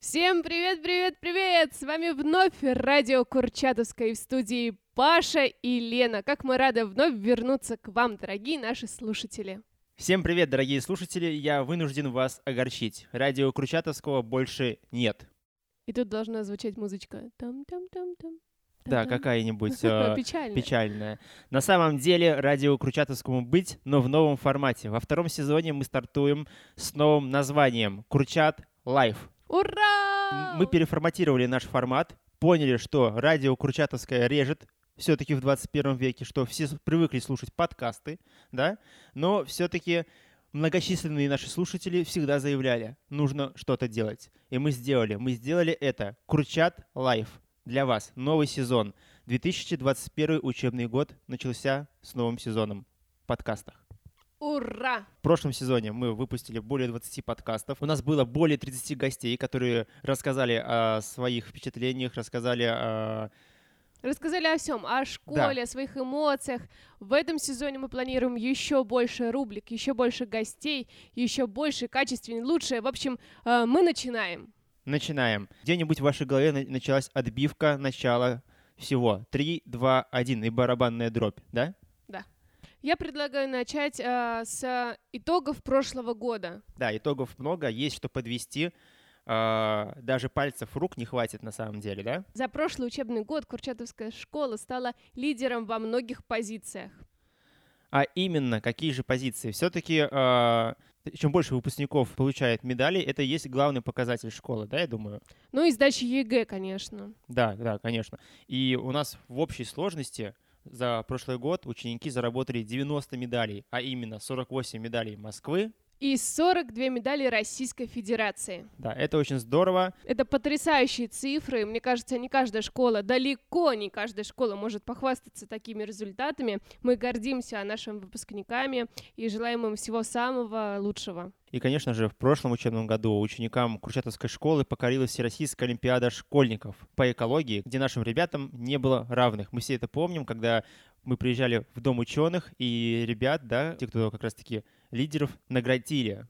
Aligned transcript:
Всем 0.00 0.44
привет, 0.44 0.80
привет, 0.80 1.16
привет! 1.20 1.74
С 1.74 1.82
вами 1.82 2.10
вновь 2.10 2.54
радио 2.62 3.24
Курчатовская 3.24 4.14
в 4.14 4.16
студии 4.16 4.78
Паша 4.94 5.46
и 5.46 5.80
Лена. 5.80 6.22
Как 6.22 6.44
мы 6.44 6.56
рады 6.56 6.86
вновь 6.86 7.14
вернуться 7.14 7.76
к 7.76 7.88
вам, 7.88 8.16
дорогие 8.16 8.60
наши 8.60 8.86
слушатели. 8.86 9.60
Всем 9.96 10.22
привет, 10.22 10.50
дорогие 10.50 10.80
слушатели! 10.80 11.26
Я 11.26 11.64
вынужден 11.64 12.12
вас 12.12 12.40
огорчить. 12.44 13.08
Радио 13.10 13.50
Курчатовского 13.50 14.22
больше 14.22 14.78
нет. 14.92 15.28
И 15.86 15.92
тут 15.92 16.08
должна 16.08 16.44
звучать 16.44 16.76
музычка. 16.76 17.30
Там-там-там-там. 17.36 18.38
Да, 18.84 19.04
какая-нибудь 19.04 19.78
э, 19.82 20.14
печальная. 20.14 21.18
На 21.50 21.60
самом 21.60 21.98
деле 21.98 22.36
радио 22.36 22.78
Курчатовскому 22.78 23.42
быть, 23.44 23.80
но 23.82 24.00
в 24.00 24.08
новом 24.08 24.36
формате. 24.36 24.90
Во 24.90 25.00
втором 25.00 25.28
сезоне 25.28 25.72
мы 25.72 25.82
стартуем 25.82 26.46
с 26.76 26.94
новым 26.94 27.30
названием 27.32 28.04
Курчат 28.08 28.62
Life. 28.84 29.28
Ура! 29.48 30.54
Мы 30.56 30.66
переформатировали 30.66 31.46
наш 31.46 31.64
формат, 31.64 32.16
поняли, 32.38 32.76
что 32.76 33.18
радио 33.18 33.56
Курчатовское 33.56 34.26
режет 34.26 34.66
все-таки 34.96 35.34
в 35.34 35.40
21 35.40 35.96
веке, 35.96 36.24
что 36.24 36.44
все 36.44 36.68
привыкли 36.84 37.18
слушать 37.18 37.52
подкасты, 37.54 38.20
да, 38.52 38.78
но 39.14 39.44
все-таки 39.46 40.04
многочисленные 40.52 41.30
наши 41.30 41.48
слушатели 41.48 42.04
всегда 42.04 42.40
заявляли, 42.40 42.96
нужно 43.08 43.52
что-то 43.54 43.88
делать. 43.88 44.30
И 44.50 44.58
мы 44.58 44.70
сделали. 44.70 45.14
Мы 45.14 45.32
сделали 45.32 45.72
это. 45.72 46.16
Курчат 46.26 46.86
Life 46.94 47.40
для 47.64 47.86
вас. 47.86 48.12
Новый 48.16 48.46
сезон. 48.46 48.94
2021 49.26 50.40
учебный 50.42 50.88
год 50.88 51.14
начался 51.26 51.88
с 52.02 52.14
новым 52.14 52.38
сезоном 52.38 52.86
в 53.22 53.26
подкастах. 53.26 53.87
Ура! 54.40 55.04
В 55.18 55.22
прошлом 55.22 55.52
сезоне 55.52 55.92
мы 55.92 56.14
выпустили 56.14 56.60
более 56.60 56.88
20 56.88 57.24
подкастов. 57.24 57.78
У 57.82 57.86
нас 57.86 58.02
было 58.02 58.24
более 58.24 58.56
30 58.56 58.96
гостей, 58.96 59.36
которые 59.36 59.86
рассказали 60.02 60.62
о 60.64 61.00
своих 61.02 61.46
впечатлениях, 61.48 62.14
рассказали 62.14 62.62
о... 62.62 63.30
Рассказали 64.00 64.46
о 64.46 64.56
всем, 64.58 64.86
о 64.86 65.04
школе, 65.04 65.64
о 65.64 65.66
своих 65.66 65.96
эмоциях. 65.96 66.62
В 67.00 67.12
этом 67.12 67.36
сезоне 67.36 67.80
мы 67.80 67.88
планируем 67.88 68.36
еще 68.36 68.84
больше 68.84 69.32
рубрик, 69.32 69.72
еще 69.72 69.92
больше 69.92 70.24
гостей, 70.24 70.88
еще 71.16 71.48
больше, 71.48 71.88
качественнее, 71.88 72.44
лучше. 72.44 72.80
В 72.80 72.86
общем, 72.86 73.18
э, 73.44 73.64
мы 73.66 73.82
начинаем. 73.82 74.52
Начинаем. 74.84 75.48
Где-нибудь 75.64 75.98
в 75.98 76.04
вашей 76.04 76.26
голове 76.26 76.52
на- 76.52 76.64
началась 76.64 77.10
отбивка 77.12 77.76
начала 77.76 78.40
всего. 78.76 79.26
3, 79.30 79.62
2, 79.64 80.02
1 80.12 80.44
и 80.44 80.50
барабанная 80.50 81.10
дробь, 81.10 81.40
да? 81.50 81.74
Я 82.80 82.96
предлагаю 82.96 83.48
начать 83.48 83.98
э, 83.98 84.42
с 84.44 84.96
итогов 85.12 85.62
прошлого 85.62 86.14
года. 86.14 86.62
Да, 86.76 86.96
итогов 86.96 87.38
много, 87.38 87.68
есть 87.68 87.96
что 87.96 88.08
подвести. 88.08 88.70
А, 89.26 89.94
Даже 90.00 90.30
пальцев 90.30 90.74
рук 90.76 90.96
не 90.96 91.04
хватит 91.04 91.42
на 91.42 91.50
самом 91.52 91.80
деле, 91.80 92.02
да? 92.02 92.24
За 92.34 92.48
прошлый 92.48 92.88
учебный 92.88 93.24
год 93.24 93.44
Курчатовская 93.46 94.10
школа 94.10 94.56
стала 94.56 94.94
лидером 95.14 95.66
во 95.66 95.78
многих 95.78 96.24
позициях. 96.24 96.92
А 97.90 98.04
именно, 98.14 98.60
какие 98.60 98.92
же 98.92 99.02
позиции? 99.02 99.50
Все-таки, 99.50 100.06
чем 101.14 101.32
больше 101.32 101.54
выпускников 101.54 102.10
получает 102.12 102.62
медали, 102.62 103.00
это 103.00 103.22
и 103.22 103.26
есть 103.26 103.48
главный 103.48 103.82
показатель 103.82 104.30
школы, 104.30 104.66
да, 104.66 104.80
я 104.80 104.86
думаю? 104.86 105.20
Ну 105.52 105.64
и 105.64 105.72
сдача 105.72 106.04
ЕГЭ, 106.04 106.44
конечно. 106.44 107.12
Да, 107.28 107.54
да, 107.54 107.78
конечно. 107.78 108.18
И 108.46 108.78
у 108.80 108.92
нас 108.92 109.18
в 109.28 109.40
общей 109.40 109.64
сложности 109.64 110.34
за 110.64 111.02
прошлый 111.06 111.38
год 111.38 111.66
ученики 111.66 112.10
заработали 112.10 112.62
90 112.62 113.16
медалей, 113.16 113.64
а 113.70 113.80
именно 113.80 114.18
48 114.18 114.78
медалей 114.78 115.16
Москвы. 115.16 115.72
И 116.00 116.16
42 116.16 116.88
медали 116.88 117.26
Российской 117.26 117.86
Федерации. 117.86 118.68
Да, 118.78 118.92
это 118.92 119.18
очень 119.18 119.38
здорово. 119.38 119.94
Это 120.04 120.24
потрясающие 120.24 121.08
цифры. 121.08 121.66
Мне 121.66 121.80
кажется, 121.80 122.18
не 122.18 122.28
каждая 122.28 122.62
школа, 122.62 123.02
далеко 123.02 123.74
не 123.74 123.90
каждая 123.90 124.24
школа 124.24 124.54
может 124.54 124.84
похвастаться 124.84 125.46
такими 125.46 125.82
результатами. 125.82 126.60
Мы 126.82 126.96
гордимся 126.96 127.62
нашими 127.64 127.98
выпускниками 127.98 128.86
и 129.16 129.28
желаем 129.28 129.66
им 129.66 129.76
всего 129.76 130.02
самого 130.02 130.76
лучшего. 130.78 131.32
И, 131.50 131.60
конечно 131.60 131.94
же, 131.94 132.08
в 132.08 132.16
прошлом 132.16 132.52
учебном 132.52 132.86
году 132.86 133.18
ученикам 133.18 133.78
Курчатовской 133.78 134.28
школы 134.28 134.64
покорилась 134.64 135.10
Всероссийская 135.10 135.66
Олимпиада 135.66 136.10
школьников 136.10 136.76
по 136.94 137.10
экологии, 137.10 137.62
где 137.64 137.78
нашим 137.78 138.02
ребятам 138.02 138.50
не 138.52 138.78
было 138.78 139.06
равных. 139.08 139.52
Мы 139.52 139.60
все 139.60 139.74
это 139.74 139.88
помним, 139.88 140.26
когда 140.26 140.62
мы 141.04 141.16
приезжали 141.16 141.64
в 141.74 141.80
Дом 141.80 141.98
ученых, 141.98 142.52
и 142.58 143.04
ребят, 143.06 143.46
да, 143.46 143.74
те, 143.76 143.86
кто 143.86 144.10
как 144.10 144.22
раз-таки 144.22 144.64
лидеров, 144.90 145.30
наградили 145.48 146.26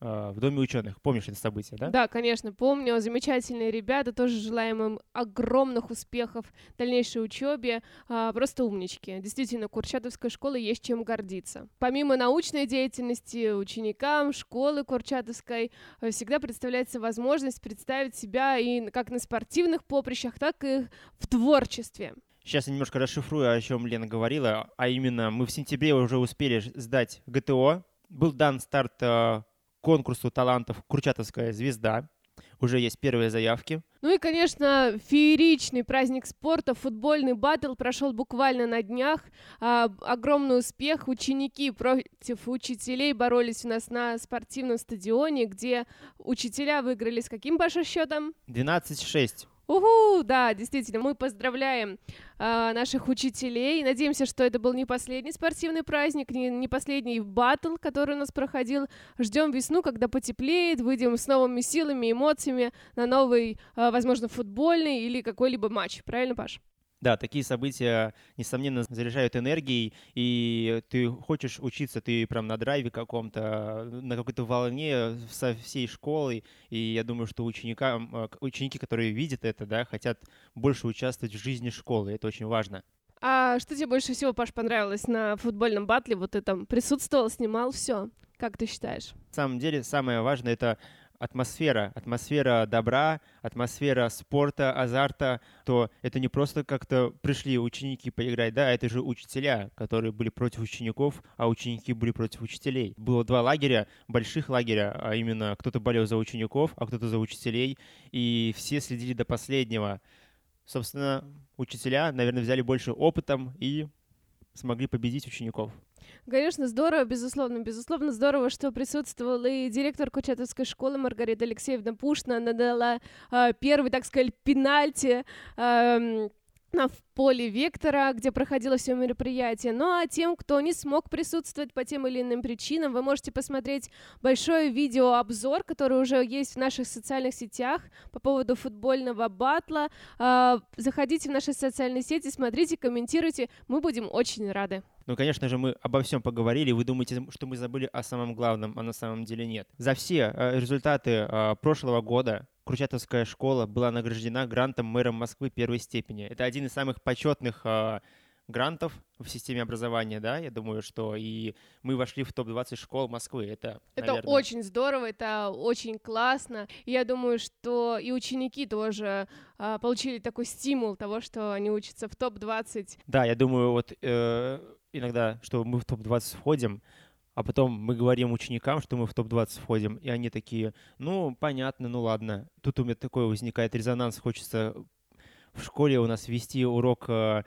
э, 0.00 0.30
в 0.34 0.40
Доме 0.40 0.60
ученых. 0.60 1.00
Помнишь 1.02 1.28
это 1.28 1.36
событие, 1.36 1.78
да? 1.78 1.90
Да, 1.90 2.08
конечно, 2.08 2.52
помню. 2.52 3.00
Замечательные 3.00 3.70
ребята. 3.70 4.12
Тоже 4.12 4.38
желаем 4.38 4.82
им 4.82 5.00
огромных 5.12 5.90
успехов 5.90 6.46
в 6.74 6.78
дальнейшей 6.78 7.24
учебе. 7.24 7.82
А, 8.08 8.32
просто 8.32 8.64
умнички. 8.64 9.20
Действительно, 9.20 9.68
Курчатовская 9.68 10.30
школа 10.30 10.56
есть 10.56 10.84
чем 10.84 11.04
гордиться. 11.04 11.68
Помимо 11.78 12.16
научной 12.16 12.66
деятельности, 12.66 13.52
ученикам 13.52 14.32
школы 14.32 14.84
Курчатовской 14.84 15.70
э, 16.00 16.10
всегда 16.10 16.40
представляется 16.40 17.00
возможность 17.00 17.60
представить 17.60 18.14
себя 18.14 18.58
и 18.58 18.90
как 18.90 19.10
на 19.10 19.18
спортивных 19.18 19.84
поприщах, 19.84 20.38
так 20.38 20.62
и 20.64 20.86
в 21.18 21.26
творчестве. 21.28 22.14
Сейчас 22.44 22.66
я 22.66 22.72
немножко 22.72 22.98
расшифрую, 22.98 23.50
о 23.50 23.60
чем 23.60 23.86
Лена 23.86 24.06
говорила, 24.06 24.70
а 24.76 24.88
именно 24.88 25.30
мы 25.30 25.46
в 25.46 25.50
сентябре 25.50 25.94
уже 25.94 26.18
успели 26.18 26.60
сдать 26.74 27.22
ГТО, 27.26 27.84
был 28.08 28.32
дан 28.32 28.60
старт 28.60 28.94
э, 29.00 29.42
конкурсу 29.80 30.30
талантов 30.30 30.82
«Курчатовская 30.86 31.52
звезда», 31.52 32.08
уже 32.62 32.78
есть 32.78 32.98
первые 32.98 33.30
заявки. 33.30 33.82
Ну 34.02 34.14
и, 34.14 34.18
конечно, 34.18 34.98
фееричный 35.08 35.84
праздник 35.84 36.26
спорта, 36.26 36.74
футбольный 36.74 37.34
батл 37.34 37.74
прошел 37.74 38.12
буквально 38.12 38.66
на 38.66 38.82
днях. 38.82 39.20
А, 39.60 39.90
огромный 40.00 40.58
успех. 40.58 41.08
Ученики 41.08 41.70
против 41.70 42.46
учителей 42.46 43.12
боролись 43.12 43.64
у 43.64 43.68
нас 43.68 43.90
на 43.90 44.16
спортивном 44.18 44.78
стадионе, 44.78 45.46
где 45.46 45.86
учителя 46.18 46.82
выиграли 46.82 47.20
с 47.20 47.28
каким, 47.28 47.58
Паша, 47.58 47.84
счетом? 47.84 48.32
12-6. 48.48 49.46
Угу, 49.66 50.24
да, 50.24 50.54
действительно, 50.54 51.00
мы 51.00 51.14
поздравляем 51.14 51.98
а, 52.38 52.72
наших 52.72 53.08
учителей. 53.08 53.82
Надеемся, 53.84 54.26
что 54.26 54.44
это 54.44 54.58
был 54.58 54.74
не 54.74 54.84
последний 54.84 55.32
спортивный 55.32 55.82
праздник, 55.82 56.30
не, 56.30 56.50
не 56.50 56.68
последний 56.68 57.20
батл, 57.20 57.76
который 57.76 58.16
у 58.16 58.18
нас 58.18 58.32
проходил. 58.32 58.86
Ждем 59.18 59.52
весну, 59.52 59.82
когда 59.82 60.08
потеплеет, 60.08 60.80
выйдем 60.80 61.16
с 61.16 61.26
новыми 61.26 61.60
силами, 61.60 62.12
эмоциями 62.12 62.72
на 62.96 63.06
новый, 63.06 63.58
а, 63.76 63.90
возможно, 63.90 64.28
футбольный 64.28 65.02
или 65.02 65.22
какой-либо 65.22 65.68
матч. 65.68 66.02
Правильно, 66.04 66.34
Паш? 66.34 66.60
Да, 67.02 67.16
такие 67.16 67.42
события, 67.42 68.14
несомненно, 68.36 68.84
заряжают 68.84 69.34
энергией, 69.34 69.92
и 70.14 70.82
ты 70.88 71.08
хочешь 71.08 71.58
учиться, 71.58 72.00
ты 72.00 72.28
прям 72.28 72.46
на 72.46 72.56
драйве 72.56 72.92
каком-то, 72.92 73.88
на 73.90 74.14
какой-то 74.14 74.44
волне 74.44 75.16
со 75.28 75.56
всей 75.56 75.88
школой, 75.88 76.44
и 76.70 76.78
я 76.78 77.02
думаю, 77.02 77.26
что 77.26 77.44
ученикам, 77.44 78.08
э, 78.14 78.28
ученики, 78.38 78.78
которые 78.78 79.10
видят 79.10 79.44
это, 79.44 79.66
да, 79.66 79.84
хотят 79.84 80.20
больше 80.54 80.86
участвовать 80.86 81.34
в 81.34 81.42
жизни 81.42 81.70
школы, 81.70 82.12
это 82.12 82.28
очень 82.28 82.46
важно. 82.46 82.84
А 83.20 83.58
что 83.58 83.74
тебе 83.74 83.88
больше 83.88 84.14
всего, 84.14 84.32
Паш, 84.32 84.54
понравилось 84.54 85.08
на 85.08 85.34
футбольном 85.36 85.88
батле? 85.88 86.14
Вот 86.14 86.30
ты 86.30 86.40
там 86.40 86.66
присутствовал, 86.66 87.28
снимал, 87.30 87.72
все. 87.72 88.10
Как 88.36 88.56
ты 88.56 88.66
считаешь? 88.66 89.12
На 89.30 89.34
самом 89.34 89.58
деле 89.58 89.82
самое 89.82 90.20
важное 90.20 90.52
это 90.52 90.78
атмосфера, 91.22 91.92
атмосфера 91.94 92.66
добра, 92.66 93.20
атмосфера 93.42 94.08
спорта, 94.08 94.72
азарта, 94.72 95.40
то 95.64 95.88
это 96.02 96.18
не 96.18 96.26
просто 96.26 96.64
как-то 96.64 97.14
пришли 97.22 97.58
ученики 97.58 98.10
поиграть, 98.10 98.54
да, 98.54 98.72
это 98.72 98.88
же 98.88 99.00
учителя, 99.00 99.70
которые 99.76 100.10
были 100.10 100.30
против 100.30 100.60
учеников, 100.60 101.22
а 101.36 101.48
ученики 101.48 101.92
были 101.92 102.10
против 102.10 102.42
учителей. 102.42 102.94
Было 102.96 103.24
два 103.24 103.40
лагеря, 103.40 103.86
больших 104.08 104.48
лагеря, 104.48 104.98
а 105.00 105.14
именно 105.14 105.54
кто-то 105.56 105.78
болел 105.78 106.06
за 106.06 106.16
учеников, 106.16 106.72
а 106.76 106.86
кто-то 106.86 107.08
за 107.08 107.18
учителей, 107.18 107.78
и 108.10 108.52
все 108.56 108.80
следили 108.80 109.12
до 109.12 109.24
последнего. 109.24 110.00
Собственно, 110.64 111.24
учителя, 111.56 112.10
наверное, 112.10 112.42
взяли 112.42 112.62
больше 112.62 112.90
опытом 112.90 113.54
и 113.60 113.86
смогли 114.54 114.88
победить 114.88 115.26
учеников. 115.28 115.72
Конечно, 116.30 116.68
здорово, 116.68 117.04
безусловно, 117.04 117.58
безусловно, 117.58 118.12
здорово, 118.12 118.48
что 118.48 118.70
присутствовал 118.70 119.44
и 119.44 119.68
директор 119.68 120.08
Курчатовской 120.08 120.64
школы 120.64 120.96
Маргарита 120.96 121.44
Алексеевна 121.44 121.94
Пушна. 121.94 122.36
Она 122.36 122.52
дала 122.52 123.00
а, 123.30 123.52
первый, 123.52 123.90
так 123.90 124.04
сказать, 124.04 124.32
пенальти 124.44 125.24
на 125.56 126.88
в 126.88 127.02
поле 127.14 127.48
Вектора, 127.48 128.12
где 128.14 128.32
проходило 128.32 128.76
все 128.76 128.94
мероприятие. 128.94 129.72
Ну 129.72 129.90
а 129.90 130.06
тем, 130.06 130.36
кто 130.36 130.60
не 130.60 130.72
смог 130.72 131.10
присутствовать 131.10 131.74
по 131.74 131.84
тем 131.84 132.06
или 132.06 132.22
иным 132.22 132.40
причинам, 132.40 132.92
вы 132.92 133.02
можете 133.02 133.30
посмотреть 133.30 133.90
большой 134.22 134.70
видеообзор, 134.70 135.64
который 135.64 136.00
уже 136.00 136.24
есть 136.24 136.54
в 136.54 136.58
наших 136.58 136.86
социальных 136.86 137.34
сетях 137.34 137.82
по 138.10 138.20
поводу 138.20 138.54
футбольного 138.54 139.28
батла. 139.28 139.88
А, 140.18 140.60
заходите 140.76 141.28
в 141.28 141.32
наши 141.32 141.52
социальные 141.52 142.02
сети, 142.02 142.30
смотрите, 142.30 142.76
комментируйте, 142.76 143.50
мы 143.68 143.80
будем 143.80 144.08
очень 144.10 144.50
рады. 144.50 144.82
Ну, 145.06 145.16
конечно 145.16 145.48
же, 145.48 145.58
мы 145.58 145.76
обо 145.80 146.02
всем 146.02 146.22
поговорили. 146.22 146.72
Вы 146.72 146.84
думаете, 146.84 147.24
что 147.30 147.46
мы 147.46 147.56
забыли 147.56 147.88
о 147.92 148.02
самом 148.02 148.34
главном, 148.34 148.78
а 148.78 148.82
на 148.82 148.92
самом 148.92 149.24
деле 149.24 149.46
нет. 149.46 149.68
За 149.78 149.94
все 149.94 150.32
э, 150.34 150.58
результаты 150.58 151.26
э, 151.28 151.56
прошлого 151.60 152.00
года 152.00 152.46
Курчатовская 152.64 153.24
школа 153.24 153.66
была 153.66 153.90
награждена 153.90 154.46
грантом 154.46 154.86
мэра 154.86 155.10
Москвы 155.10 155.50
первой 155.50 155.78
степени. 155.78 156.26
Это 156.26 156.44
один 156.44 156.66
из 156.66 156.72
самых 156.72 157.02
почетных 157.02 157.62
э, 157.64 158.00
грантов 158.48 158.92
в 159.18 159.28
системе 159.28 159.62
образования, 159.62 160.20
да, 160.20 160.38
я 160.38 160.50
думаю, 160.50 160.82
что 160.82 161.16
и 161.16 161.54
мы 161.82 161.96
вошли 161.96 162.24
в 162.24 162.32
топ-20 162.32 162.76
школ 162.76 163.08
Москвы, 163.08 163.46
это, 163.46 163.80
Это 163.94 164.08
наверное... 164.08 164.32
очень 164.32 164.62
здорово, 164.62 165.10
это 165.10 165.50
очень 165.50 165.98
классно, 165.98 166.68
и 166.84 166.92
я 166.92 167.04
думаю, 167.04 167.38
что 167.38 167.98
и 167.98 168.10
ученики 168.12 168.66
тоже 168.66 169.28
э, 169.58 169.78
получили 169.80 170.18
такой 170.18 170.44
стимул 170.44 170.96
того, 170.96 171.20
что 171.20 171.52
они 171.52 171.70
учатся 171.70 172.08
в 172.08 172.16
топ-20. 172.16 172.98
Да, 173.06 173.24
я 173.24 173.34
думаю, 173.34 173.72
вот 173.72 173.92
э, 174.02 174.60
иногда, 174.92 175.38
что 175.42 175.64
мы 175.64 175.78
в 175.78 175.84
топ-20 175.84 176.36
входим, 176.36 176.82
а 177.34 177.42
потом 177.42 177.72
мы 177.72 177.94
говорим 177.94 178.32
ученикам, 178.32 178.80
что 178.80 178.96
мы 178.96 179.06
в 179.06 179.14
топ-20 179.14 179.60
входим, 179.60 179.96
и 179.96 180.08
они 180.08 180.30
такие, 180.30 180.74
ну, 180.98 181.34
понятно, 181.34 181.88
ну 181.88 182.02
ладно. 182.02 182.48
Тут 182.60 182.78
у 182.80 182.84
меня 182.84 182.94
такой 182.94 183.26
возникает 183.26 183.74
резонанс, 183.74 184.18
хочется 184.18 184.74
в 185.54 185.64
школе 185.64 185.98
у 185.98 186.06
нас 186.06 186.28
вести 186.28 186.64
урок 186.64 187.06
э, 187.08 187.42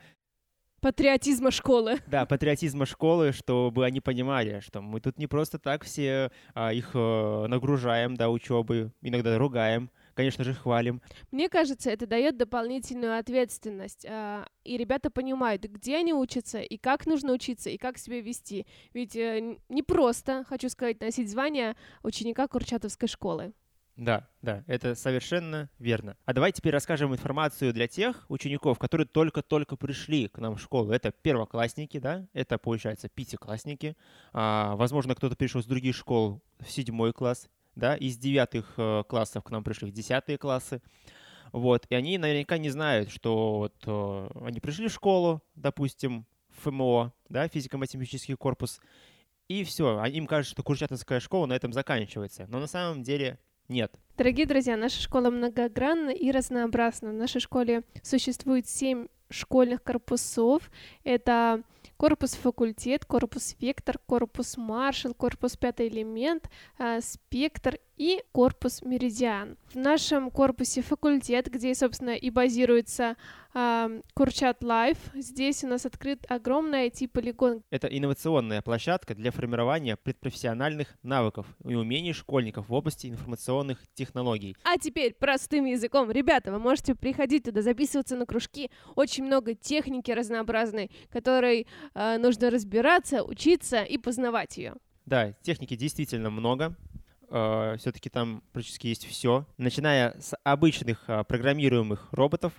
Патриотизма 0.85 1.49
школы. 1.49 1.97
Да, 2.07 2.27
патриотизма 2.27 2.85
школы, 2.85 3.31
чтобы 3.31 3.85
они 3.85 4.01
понимали, 4.01 4.59
что 4.59 4.81
мы 4.81 4.99
тут 4.99 5.17
не 5.17 5.25
просто 5.25 5.57
так 5.57 5.83
все 5.83 6.31
а, 6.53 6.73
их 6.73 6.91
а, 6.93 7.47
нагружаем, 7.47 8.15
да, 8.15 8.29
учебы, 8.29 8.91
иногда 9.01 9.35
ругаем, 9.39 9.89
конечно 10.15 10.43
же, 10.43 10.53
хвалим. 10.53 11.01
Мне 11.31 11.49
кажется, 11.49 11.91
это 11.91 12.07
дает 12.07 12.37
дополнительную 12.37 13.19
ответственность, 13.19 14.05
а, 14.09 14.47
и 14.63 14.77
ребята 14.77 15.11
понимают, 15.11 15.63
где 15.63 15.97
они 15.97 16.13
учатся, 16.13 16.59
и 16.59 16.77
как 16.77 17.05
нужно 17.05 17.33
учиться, 17.33 17.69
и 17.69 17.77
как 17.77 17.97
себя 17.97 18.21
вести. 18.21 18.65
Ведь 18.93 19.15
э, 19.15 19.57
не 19.69 19.83
просто, 19.83 20.43
хочу 20.47 20.69
сказать, 20.69 20.99
носить 21.01 21.29
звание 21.29 21.75
ученика 22.01 22.47
Курчатовской 22.47 23.07
школы. 23.07 23.53
Да, 23.97 24.27
да, 24.41 24.63
это 24.67 24.93
совершенно 24.93 25.69
верно. 25.79 26.17
А 26.25 26.33
давай 26.33 26.51
теперь 26.51 26.73
расскажем 26.73 27.13
информацию 27.13 27.71
для 27.73 27.87
тех 27.87 28.25
учеников, 28.27 28.77
которые 28.77 29.07
только-только 29.07 29.77
пришли 29.77 30.27
к 30.27 30.37
нам 30.37 30.55
в 30.55 30.61
школу. 30.61 30.91
Это 30.91 31.11
первоклассники, 31.11 31.99
да, 31.99 32.27
это, 32.33 32.57
получается, 32.57 33.07
пятиклассники. 33.07 33.95
А, 34.33 34.75
возможно, 34.75 35.15
кто-то 35.15 35.37
пришел 35.37 35.63
с 35.63 35.65
других 35.65 35.95
школ 35.95 36.41
в 36.59 36.69
седьмой 36.69 37.13
класс, 37.13 37.49
да, 37.75 37.95
из 37.95 38.17
девятых 38.17 38.73
э, 38.77 39.03
классов 39.07 39.43
к 39.43 39.51
нам 39.51 39.63
пришли 39.63 39.89
в 39.89 39.93
десятые 39.93 40.37
классы. 40.37 40.81
Вот, 41.51 41.85
и 41.89 41.95
они 41.95 42.17
наверняка 42.17 42.57
не 42.57 42.69
знают, 42.69 43.09
что 43.11 43.57
вот 43.57 43.75
э, 43.85 44.29
они 44.45 44.59
пришли 44.59 44.87
в 44.87 44.91
школу, 44.91 45.41
допустим, 45.55 46.25
ФМО, 46.61 47.13
да, 47.29 47.47
физико-математический 47.47 48.35
корпус, 48.35 48.81
и 49.47 49.63
все, 49.63 50.03
им 50.05 50.25
кажется, 50.25 50.53
что 50.53 50.63
Курчатовская 50.63 51.19
школа 51.19 51.45
на 51.45 51.53
этом 51.53 51.71
заканчивается. 51.71 52.47
Но 52.49 52.59
на 52.59 52.67
самом 52.67 53.03
деле 53.03 53.39
нет. 53.67 53.93
Дорогие 54.17 54.45
друзья, 54.45 54.75
наша 54.75 55.01
школа 55.01 55.29
многогранна 55.29 56.09
и 56.09 56.31
разнообразна. 56.31 57.11
В 57.11 57.13
нашей 57.13 57.41
школе 57.41 57.83
существует 58.01 58.67
семь 58.67 59.07
школьных 59.29 59.83
корпусов. 59.83 60.69
Это 61.03 61.63
корпус 61.97 62.33
факультет, 62.33 63.05
корпус 63.05 63.55
вектор, 63.59 63.97
корпус 64.05 64.57
маршал, 64.57 65.13
корпус 65.13 65.57
пятый 65.57 65.87
элемент, 65.87 66.49
э, 66.77 67.01
спектр 67.01 67.79
и 67.97 68.23
корпус 68.31 68.81
меридиан. 68.81 69.57
В 69.67 69.75
нашем 69.75 70.31
корпусе 70.31 70.81
факультет, 70.81 71.47
где, 71.49 71.73
собственно, 71.75 72.15
и 72.15 72.29
базируется 72.29 73.15
э, 73.53 74.01
Курчат 74.13 74.63
Life, 74.63 74.97
здесь 75.13 75.63
у 75.63 75.67
нас 75.67 75.85
открыт 75.85 76.25
огромный 76.29 76.87
IT-полигон. 76.87 77.63
Это 77.69 77.87
инновационная 77.87 78.61
площадка 78.61 79.15
для 79.15 79.31
формирования 79.31 79.95
предпрофессиональных 79.97 80.95
навыков 81.03 81.47
и 81.63 81.75
умений 81.75 82.13
школьников 82.13 82.69
в 82.69 82.73
области 82.73 83.07
информационных 83.07 83.79
технологий. 83.93 84.55
А 84.63 84.77
теперь 84.77 85.13
простым 85.13 85.65
языком. 85.65 86.11
Ребята, 86.11 86.51
вы 86.51 86.59
можете 86.59 86.95
приходить 86.95 87.43
туда, 87.43 87.61
записываться 87.61 88.15
на 88.15 88.25
кружки. 88.25 88.69
Очень 88.95 89.25
много 89.25 89.55
техники 89.55 90.11
разнообразной, 90.11 90.91
которой 91.09 91.67
э, 91.93 92.17
нужно 92.17 92.49
разбираться, 92.49 93.23
учиться 93.23 93.83
и 93.83 93.97
познавать 93.97 94.57
ее. 94.57 94.75
Да, 95.05 95.33
техники 95.43 95.75
действительно 95.75 96.29
много. 96.29 96.75
Uh, 97.29 97.77
все-таки 97.77 98.09
там 98.09 98.43
практически 98.51 98.87
есть 98.87 99.05
все, 99.05 99.45
начиная 99.57 100.15
с 100.19 100.35
обычных 100.43 101.09
uh, 101.09 101.23
программируемых 101.23 102.09
роботов, 102.11 102.53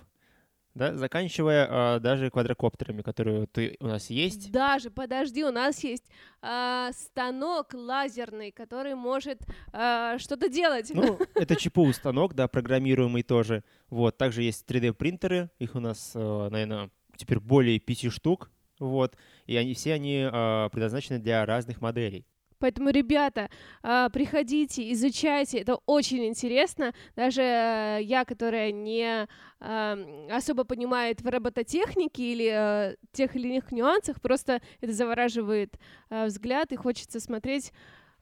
да, 0.77 0.95
заканчивая 0.95 1.67
uh, 1.67 1.99
даже 1.99 2.29
квадрокоптерами, 2.29 3.01
которые 3.01 3.41
вот 3.41 3.57
у 3.79 3.87
нас 3.87 4.09
есть. 4.09 4.51
Даже, 4.51 4.91
подожди, 4.91 5.43
у 5.43 5.51
нас 5.51 5.83
есть 5.83 6.05
э, 6.41 6.91
станок 6.93 7.73
лазерный, 7.73 8.51
который 8.51 8.95
может 8.95 9.41
э, 9.73 10.17
что-то 10.19 10.49
делать. 10.49 10.91
Ну, 10.93 11.19
это 11.35 11.55
ЧПУ 11.55 11.91
станок, 11.93 12.35
да, 12.35 12.47
программируемый 12.47 13.23
тоже. 13.23 13.63
Вот, 13.89 14.17
также 14.17 14.43
есть 14.43 14.69
3D 14.69 14.93
принтеры, 14.93 15.49
их 15.59 15.75
у 15.75 15.79
нас, 15.79 16.11
э, 16.13 16.49
наверное, 16.51 16.89
теперь 17.15 17.39
более 17.39 17.79
пяти 17.79 18.09
штук, 18.09 18.51
вот, 18.79 19.15
и 19.45 19.55
они 19.55 19.73
все 19.73 19.93
они 19.93 20.27
э, 20.31 20.69
предназначены 20.71 21.19
для 21.19 21.45
разных 21.45 21.81
моделей. 21.81 22.25
Поэтому, 22.59 22.89
ребята, 22.89 23.49
а, 23.83 24.09
приходите, 24.09 24.91
изучайте, 24.91 25.59
это 25.59 25.75
очень 25.85 26.25
интересно. 26.25 26.93
Даже 27.15 27.41
э, 27.41 27.99
я, 28.01 28.25
которая 28.25 28.71
не 28.71 29.27
особо 29.59 30.65
понимает 30.65 31.21
в 31.21 31.27
робототехнике 31.27 32.31
или 32.31 32.51
э, 32.53 32.95
тех 33.11 33.35
или 33.35 33.47
иных 33.47 33.71
нюансах, 33.71 34.21
просто 34.21 34.61
это 34.81 34.93
завораживает 34.93 35.79
э, 36.09 36.27
взгляд 36.27 36.71
и 36.71 36.75
хочется 36.75 37.19
смотреть 37.19 37.71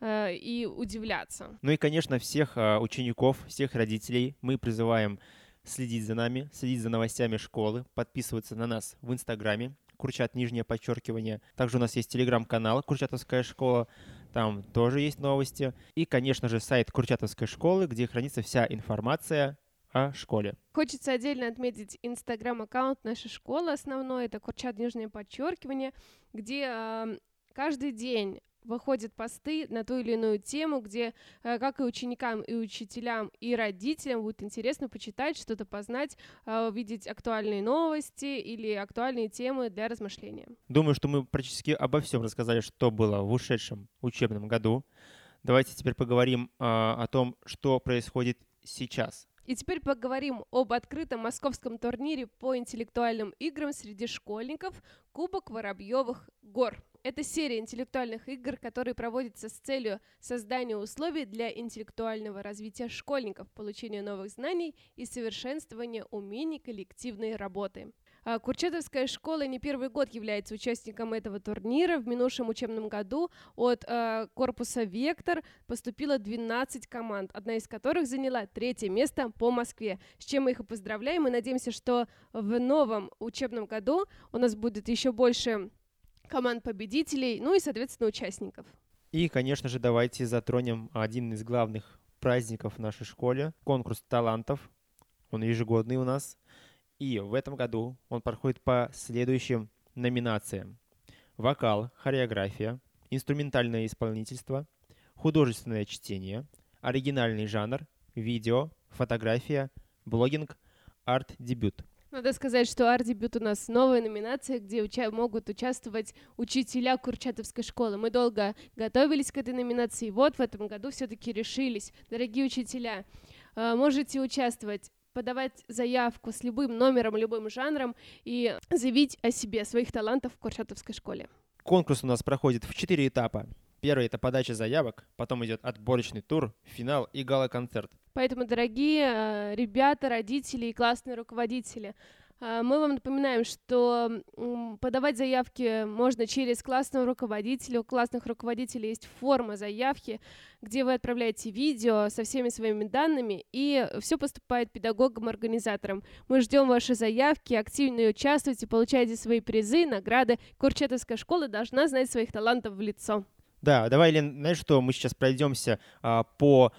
и 0.02 0.70
удивляться. 0.70 1.58
Ну 1.62 1.72
и, 1.72 1.78
конечно, 1.78 2.20
всех 2.20 2.58
учеников, 2.58 3.38
всех 3.48 3.76
родителей 3.76 4.36
мы 4.42 4.58
призываем 4.58 5.20
следить 5.64 6.06
за 6.06 6.16
нами, 6.16 6.50
следить 6.54 6.82
за 6.82 6.90
новостями 6.90 7.38
школы, 7.38 7.86
подписываться 7.96 8.56
на 8.56 8.68
нас 8.68 8.98
в 9.02 9.14
Инстаграме, 9.14 9.74
Курчат, 9.98 10.36
нижнее 10.36 10.64
подчеркивание. 10.64 11.42
Также 11.56 11.78
у 11.78 11.80
нас 11.80 11.96
есть 11.96 12.10
телеграм-канал 12.10 12.84
Курчатовская 12.84 13.44
школа, 13.44 13.88
там 14.36 14.64
тоже 14.64 15.00
есть 15.00 15.20
новости. 15.20 15.74
И, 15.96 16.04
конечно 16.04 16.50
же, 16.50 16.60
сайт 16.60 16.92
Курчатовской 16.92 17.48
школы, 17.48 17.88
где 17.88 18.06
хранится 18.06 18.42
вся 18.42 18.66
информация 18.68 19.58
о 19.94 20.12
школе. 20.12 20.56
Хочется 20.74 21.14
отдельно 21.14 21.48
отметить 21.48 21.98
инстаграм-аккаунт 22.02 23.02
нашей 23.06 23.30
школы 23.30 23.72
основной, 23.72 24.26
это 24.26 24.42
Курчат, 24.42 24.78
нижнее 24.78 25.08
подчеркивание, 25.08 25.94
где 26.34 26.66
э, 26.68 27.18
каждый 27.54 27.94
день 27.94 28.42
выходят 28.66 29.14
посты 29.14 29.68
на 29.70 29.84
ту 29.84 29.98
или 29.98 30.14
иную 30.14 30.40
тему, 30.40 30.82
где 30.82 31.14
э, 31.44 31.60
как 31.60 31.80
и 31.80 31.84
ученикам, 31.84 32.42
и 32.42 32.54
учителям, 32.56 33.32
и 33.40 33.56
родителям 33.56 34.22
будет 34.22 34.44
интересно 34.44 34.90
почитать, 34.90 35.38
что-то 35.38 35.66
познать, 35.66 36.18
э, 36.46 36.68
увидеть 36.68 37.08
актуальные 37.08 37.62
новости 37.62 38.40
или 38.40 38.74
актуальные 38.74 39.30
темы 39.30 39.70
для 39.70 39.88
размышления. 39.88 40.48
Думаю, 40.68 40.96
что 40.96 41.08
мы 41.08 41.26
практически 41.26 41.72
обо 41.72 42.02
всем 42.02 42.22
рассказали, 42.22 42.60
что 42.60 42.92
было 42.92 43.22
в 43.22 43.32
ушедшем 43.32 43.88
учебном 44.02 44.48
году. 44.48 44.86
Давайте 45.44 45.76
теперь 45.76 45.94
поговорим 45.94 46.50
а, 46.58 46.96
о 47.02 47.08
том, 47.08 47.36
что 47.46 47.80
происходит 47.80 48.40
сейчас. 48.64 49.28
И 49.46 49.56
теперь 49.56 49.80
поговорим 49.80 50.44
об 50.50 50.74
открытом 50.74 51.20
московском 51.20 51.78
турнире 51.78 52.26
по 52.26 52.58
интеллектуальным 52.58 53.32
играм 53.38 53.72
среди 53.72 54.08
школьников 54.08 54.82
Кубок 55.12 55.52
Воробьевых 55.52 56.30
гор. 56.42 56.84
Это 57.06 57.24
серия 57.24 57.60
интеллектуальных 57.60 58.28
игр, 58.28 58.58
которые 58.58 58.96
проводятся 58.96 59.48
с 59.48 59.52
целью 59.52 60.00
создания 60.20 60.76
условий 60.76 61.26
для 61.26 61.56
интеллектуального 61.56 62.42
развития 62.42 62.90
школьников, 62.90 63.48
получения 63.52 64.02
новых 64.02 64.32
знаний 64.32 64.74
и 64.96 65.06
совершенствования 65.06 66.04
умений 66.10 66.58
коллективной 66.58 67.36
работы. 67.36 67.94
А, 68.24 68.40
Курчатовская 68.40 69.06
школа 69.06 69.46
не 69.46 69.60
первый 69.60 69.90
год 69.90 70.16
является 70.16 70.56
участником 70.56 71.14
этого 71.14 71.40
турнира. 71.40 72.00
В 72.00 72.08
минувшем 72.08 72.50
учебном 72.50 72.90
году 72.90 73.30
от 73.56 73.86
э, 73.88 74.28
корпуса 74.34 74.82
«Вектор» 74.82 75.44
поступило 75.68 76.18
12 76.18 76.88
команд, 76.88 77.30
одна 77.36 77.58
из 77.58 77.68
которых 77.68 78.08
заняла 78.08 78.48
третье 78.48 78.90
место 78.90 79.30
по 79.30 79.52
Москве, 79.52 80.00
с 80.18 80.26
чем 80.26 80.46
мы 80.46 80.54
их 80.54 80.62
и 80.62 80.64
поздравляем. 80.64 81.22
Мы 81.22 81.30
надеемся, 81.30 81.70
что 81.70 82.08
в 82.34 82.60
новом 82.60 83.12
учебном 83.20 83.68
году 83.68 84.06
у 84.32 84.40
нас 84.40 84.56
будет 84.56 84.90
еще 84.90 85.12
больше 85.12 85.70
команд 86.28 86.64
победителей, 86.64 87.40
ну 87.40 87.56
и, 87.56 87.60
соответственно, 87.60 88.08
участников. 88.08 88.66
И, 89.12 89.30
конечно 89.30 89.70
же, 89.70 89.80
давайте 89.80 90.26
затронем 90.26 90.90
один 90.94 91.34
из 91.34 91.44
главных 91.44 92.00
праздников 92.20 92.76
в 92.76 92.80
нашей 92.80 93.06
школе— 93.06 93.54
конкурс 93.64 94.04
талантов. 94.08 94.70
Он 95.32 95.44
ежегодный 95.44 95.98
у 95.98 96.04
нас. 96.04 96.38
И 97.00 97.20
в 97.20 97.34
этом 97.34 97.56
году 97.56 97.98
он 98.10 98.22
проходит 98.22 98.62
по 98.62 98.90
следующим 98.94 99.70
номинациям. 99.96 100.78
Вокал, 101.38 101.92
хореография, 101.96 102.80
инструментальное 103.10 103.86
исполнительство, 103.86 104.68
художественное 105.14 105.86
чтение, 105.86 106.46
оригинальный 106.82 107.48
жанр, 107.48 107.88
видео, 108.16 108.72
фотография, 108.90 109.70
блогинг, 110.06 110.58
арт-дебют— 111.06 111.86
надо 112.16 112.32
сказать, 112.32 112.70
что 112.70 112.92
арт-дебют 112.92 113.36
у 113.36 113.40
нас 113.42 113.68
новая 113.68 114.02
номинация, 114.02 114.60
где 114.60 114.82
уча- 114.82 115.12
могут 115.12 115.50
участвовать 115.50 116.16
учителя 116.38 116.98
Курчатовской 116.98 117.64
школы. 117.64 117.98
Мы 117.98 118.10
долго 118.10 118.56
готовились 118.78 119.34
к 119.34 119.38
этой 119.38 119.54
номинации, 119.54 120.10
вот 120.10 120.38
в 120.38 120.40
этом 120.40 120.68
году 120.68 120.92
все-таки 120.92 121.34
решились. 121.34 121.92
Дорогие 122.10 122.46
учителя, 122.46 123.06
э, 123.56 123.76
можете 123.76 124.22
участвовать 124.22 124.92
подавать 125.14 125.64
заявку 125.68 126.32
с 126.32 126.42
любым 126.44 126.78
номером, 126.78 127.18
любым 127.18 127.50
жанром 127.50 127.96
и 128.24 128.58
заявить 128.70 129.18
о 129.22 129.32
себе, 129.32 129.66
своих 129.66 129.92
талантов 129.92 130.34
в 130.34 130.38
Курчатовской 130.38 130.96
школе. 130.96 131.28
Конкурс 131.64 132.04
у 132.04 132.08
нас 132.08 132.24
проходит 132.24 132.64
в 132.64 132.74
четыре 132.74 133.08
этапа. 133.08 133.46
Первый— 133.86 134.06
это 134.08 134.18
подача 134.18 134.56
заявок, 134.56 135.06
потом 135.16 135.46
идет 135.46 135.60
отборочный 135.64 136.22
тур, 136.22 136.56
финал 136.64 137.08
и 137.14 137.22
гала-концерт. 137.22 137.92
Поэтому, 138.14 138.48
дорогие 138.48 139.04
э, 139.06 139.56
ребята, 139.56 140.10
родители 140.10 140.66
и 140.66 140.74
классные 140.74 141.16
руководители, 141.16 141.94
а, 142.42 142.64
мы 142.64 142.80
вам 142.80 142.96
напоминаем, 142.96 143.44
что 143.44 144.24
подавать 144.82 145.18
заявки 145.18 145.86
можно 145.86 146.26
через 146.26 146.64
классного 146.64 147.06
руководителя. 147.06 147.82
У 147.82 147.84
классных 147.84 148.26
руководителей 148.26 148.90
есть 148.90 149.08
форма 149.20 149.56
заявки, 149.56 150.20
где 150.64 150.84
вы 150.84 150.96
отправляете 150.96 151.52
видео 151.52 152.10
со 152.10 152.24
всеми 152.24 152.50
своими 152.50 152.86
данными, 152.86 153.46
и 153.52 153.88
все 154.00 154.18
поступает 154.18 154.72
педагогам-организаторам. 154.72 156.02
Мы 156.28 156.42
ждем 156.42 156.68
ваши 156.68 156.96
заявки, 156.96 157.54
активно 157.54 158.10
участвуйте, 158.10 158.66
получайте 158.66 159.16
свои 159.16 159.42
призы, 159.42 159.86
награды. 159.86 160.40
Курчатовская 160.58 161.18
школа 161.18 161.48
должна 161.48 161.88
знать 161.88 162.10
своих 162.10 162.32
талантов 162.32 162.74
в 162.74 162.82
лицо. 162.82 163.26
Да, 163.66 163.90
давай, 163.90 164.12
Лен, 164.12 164.36
знаешь 164.38 164.60
что, 164.60 164.80
мы 164.80 164.94
сейчас 164.94 165.16
пройдемся 165.16 165.80
а, 166.04 166.22
по 166.22 166.72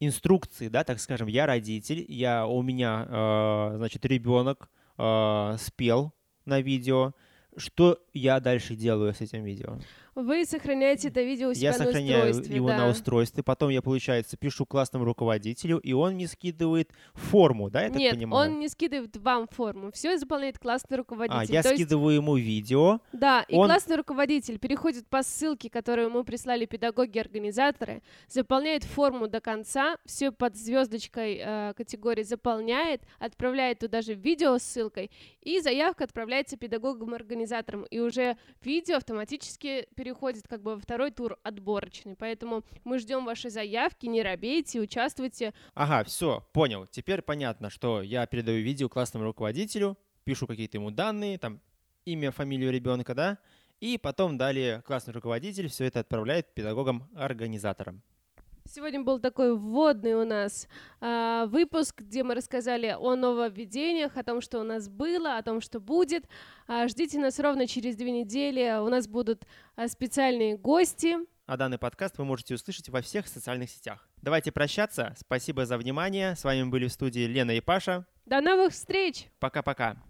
инструкции, 0.00 0.68
да, 0.68 0.84
так 0.84 0.98
скажем, 0.98 1.28
я 1.28 1.44
родитель, 1.44 2.02
я, 2.08 2.46
у 2.46 2.62
меня, 2.62 3.06
а, 3.10 3.74
значит, 3.76 4.06
ребенок, 4.06 4.70
э, 4.96 5.56
спел 5.58 6.14
на 6.46 6.62
видео, 6.62 7.12
что 7.58 7.98
я 8.14 8.40
дальше 8.40 8.74
делаю 8.74 9.12
с 9.12 9.20
этим 9.20 9.44
видео? 9.44 9.78
Вы 10.14 10.44
сохраняете 10.44 11.08
это 11.08 11.22
видео 11.22 11.50
у 11.50 11.54
себя 11.54 11.70
я 11.70 11.78
на 11.78 11.84
сохраняю 11.84 12.30
устройстве, 12.30 12.56
его 12.56 12.68
да. 12.68 12.76
на 12.78 12.88
устройстве, 12.88 13.42
потом 13.42 13.70
я, 13.70 13.80
получается, 13.82 14.36
пишу 14.36 14.66
классному 14.66 15.04
руководителю, 15.04 15.78
и 15.78 15.92
он 15.92 16.14
мне 16.14 16.26
скидывает 16.26 16.90
форму, 17.14 17.70
да, 17.70 17.82
я 17.82 17.88
Нет, 17.90 18.10
так 18.10 18.18
понимаю? 18.18 18.50
он 18.50 18.58
не 18.58 18.68
скидывает 18.68 19.16
вам 19.16 19.46
форму, 19.48 19.92
все 19.92 20.18
заполняет 20.18 20.58
классный 20.58 20.96
руководитель. 20.96 21.38
А, 21.38 21.44
я 21.44 21.62
То 21.62 21.68
есть- 21.70 21.82
скидываю 21.82 22.16
ему 22.16 22.36
видео, 22.36 23.00
Да, 23.12 23.44
и 23.48 23.54
он- 23.54 23.66
классный 23.68 23.96
руководитель 23.96 24.58
переходит 24.58 25.06
по 25.08 25.22
ссылке, 25.22 25.70
которую 25.70 26.08
ему 26.08 26.24
прислали 26.24 26.66
педагоги-организаторы, 26.66 28.02
заполняет 28.28 28.84
форму 28.84 29.28
до 29.28 29.40
конца, 29.40 29.96
все 30.04 30.32
под 30.32 30.56
звездочкой 30.56 31.40
э, 31.40 31.74
категории 31.76 32.22
заполняет, 32.22 33.02
отправляет 33.18 33.78
туда 33.80 34.02
же 34.02 34.14
видео 34.14 34.58
с 34.58 34.62
ссылкой, 34.62 35.10
и 35.42 35.60
заявка 35.60 36.04
отправляется 36.04 36.56
педагогам-организаторам, 36.56 37.84
и 37.84 37.98
уже 38.00 38.36
видео 38.62 38.96
автоматически 38.96 39.86
переходит 40.00 40.48
как 40.48 40.62
бы 40.62 40.76
во 40.76 40.80
второй 40.80 41.10
тур 41.10 41.38
отборочный. 41.42 42.16
Поэтому 42.16 42.64
мы 42.84 42.98
ждем 42.98 43.26
ваши 43.26 43.50
заявки, 43.50 44.06
не 44.06 44.22
робейте, 44.22 44.80
участвуйте. 44.80 45.52
Ага, 45.74 46.04
все, 46.04 46.42
понял. 46.54 46.86
Теперь 46.86 47.20
понятно, 47.20 47.68
что 47.68 48.00
я 48.00 48.24
передаю 48.24 48.64
видео 48.64 48.88
классному 48.88 49.26
руководителю, 49.26 49.98
пишу 50.24 50.46
какие-то 50.46 50.78
ему 50.78 50.90
данные, 50.90 51.36
там 51.36 51.60
имя, 52.06 52.30
фамилию 52.30 52.72
ребенка, 52.72 53.14
да, 53.14 53.38
и 53.80 53.98
потом 53.98 54.38
далее 54.38 54.80
классный 54.86 55.12
руководитель 55.12 55.68
все 55.68 55.84
это 55.84 56.00
отправляет 56.00 56.54
педагогам-организаторам. 56.54 58.00
Сегодня 58.64 59.02
был 59.02 59.18
такой 59.18 59.56
вводный 59.56 60.14
у 60.14 60.24
нас 60.24 60.68
а, 61.00 61.46
выпуск, 61.46 62.00
где 62.00 62.22
мы 62.22 62.34
рассказали 62.34 62.94
о 62.98 63.16
нововведениях, 63.16 64.16
о 64.16 64.22
том, 64.22 64.40
что 64.40 64.60
у 64.60 64.62
нас 64.62 64.88
было, 64.88 65.36
о 65.36 65.42
том, 65.42 65.60
что 65.60 65.80
будет. 65.80 66.24
А, 66.66 66.86
ждите 66.88 67.18
нас 67.18 67.38
ровно 67.38 67.66
через 67.66 67.96
две 67.96 68.10
недели. 68.10 68.78
У 68.80 68.88
нас 68.88 69.08
будут 69.08 69.44
а, 69.76 69.88
специальные 69.88 70.56
гости. 70.56 71.16
А 71.46 71.56
данный 71.56 71.78
подкаст 71.78 72.16
вы 72.18 72.24
можете 72.24 72.54
услышать 72.54 72.88
во 72.88 73.02
всех 73.02 73.26
социальных 73.26 73.70
сетях. 73.70 74.08
Давайте 74.22 74.52
прощаться. 74.52 75.14
Спасибо 75.18 75.66
за 75.66 75.76
внимание. 75.78 76.36
С 76.36 76.44
вами 76.44 76.62
были 76.64 76.86
в 76.86 76.92
студии 76.92 77.26
Лена 77.26 77.52
и 77.52 77.60
Паша. 77.60 78.06
До 78.24 78.40
новых 78.40 78.72
встреч! 78.72 79.26
Пока-пока. 79.40 80.00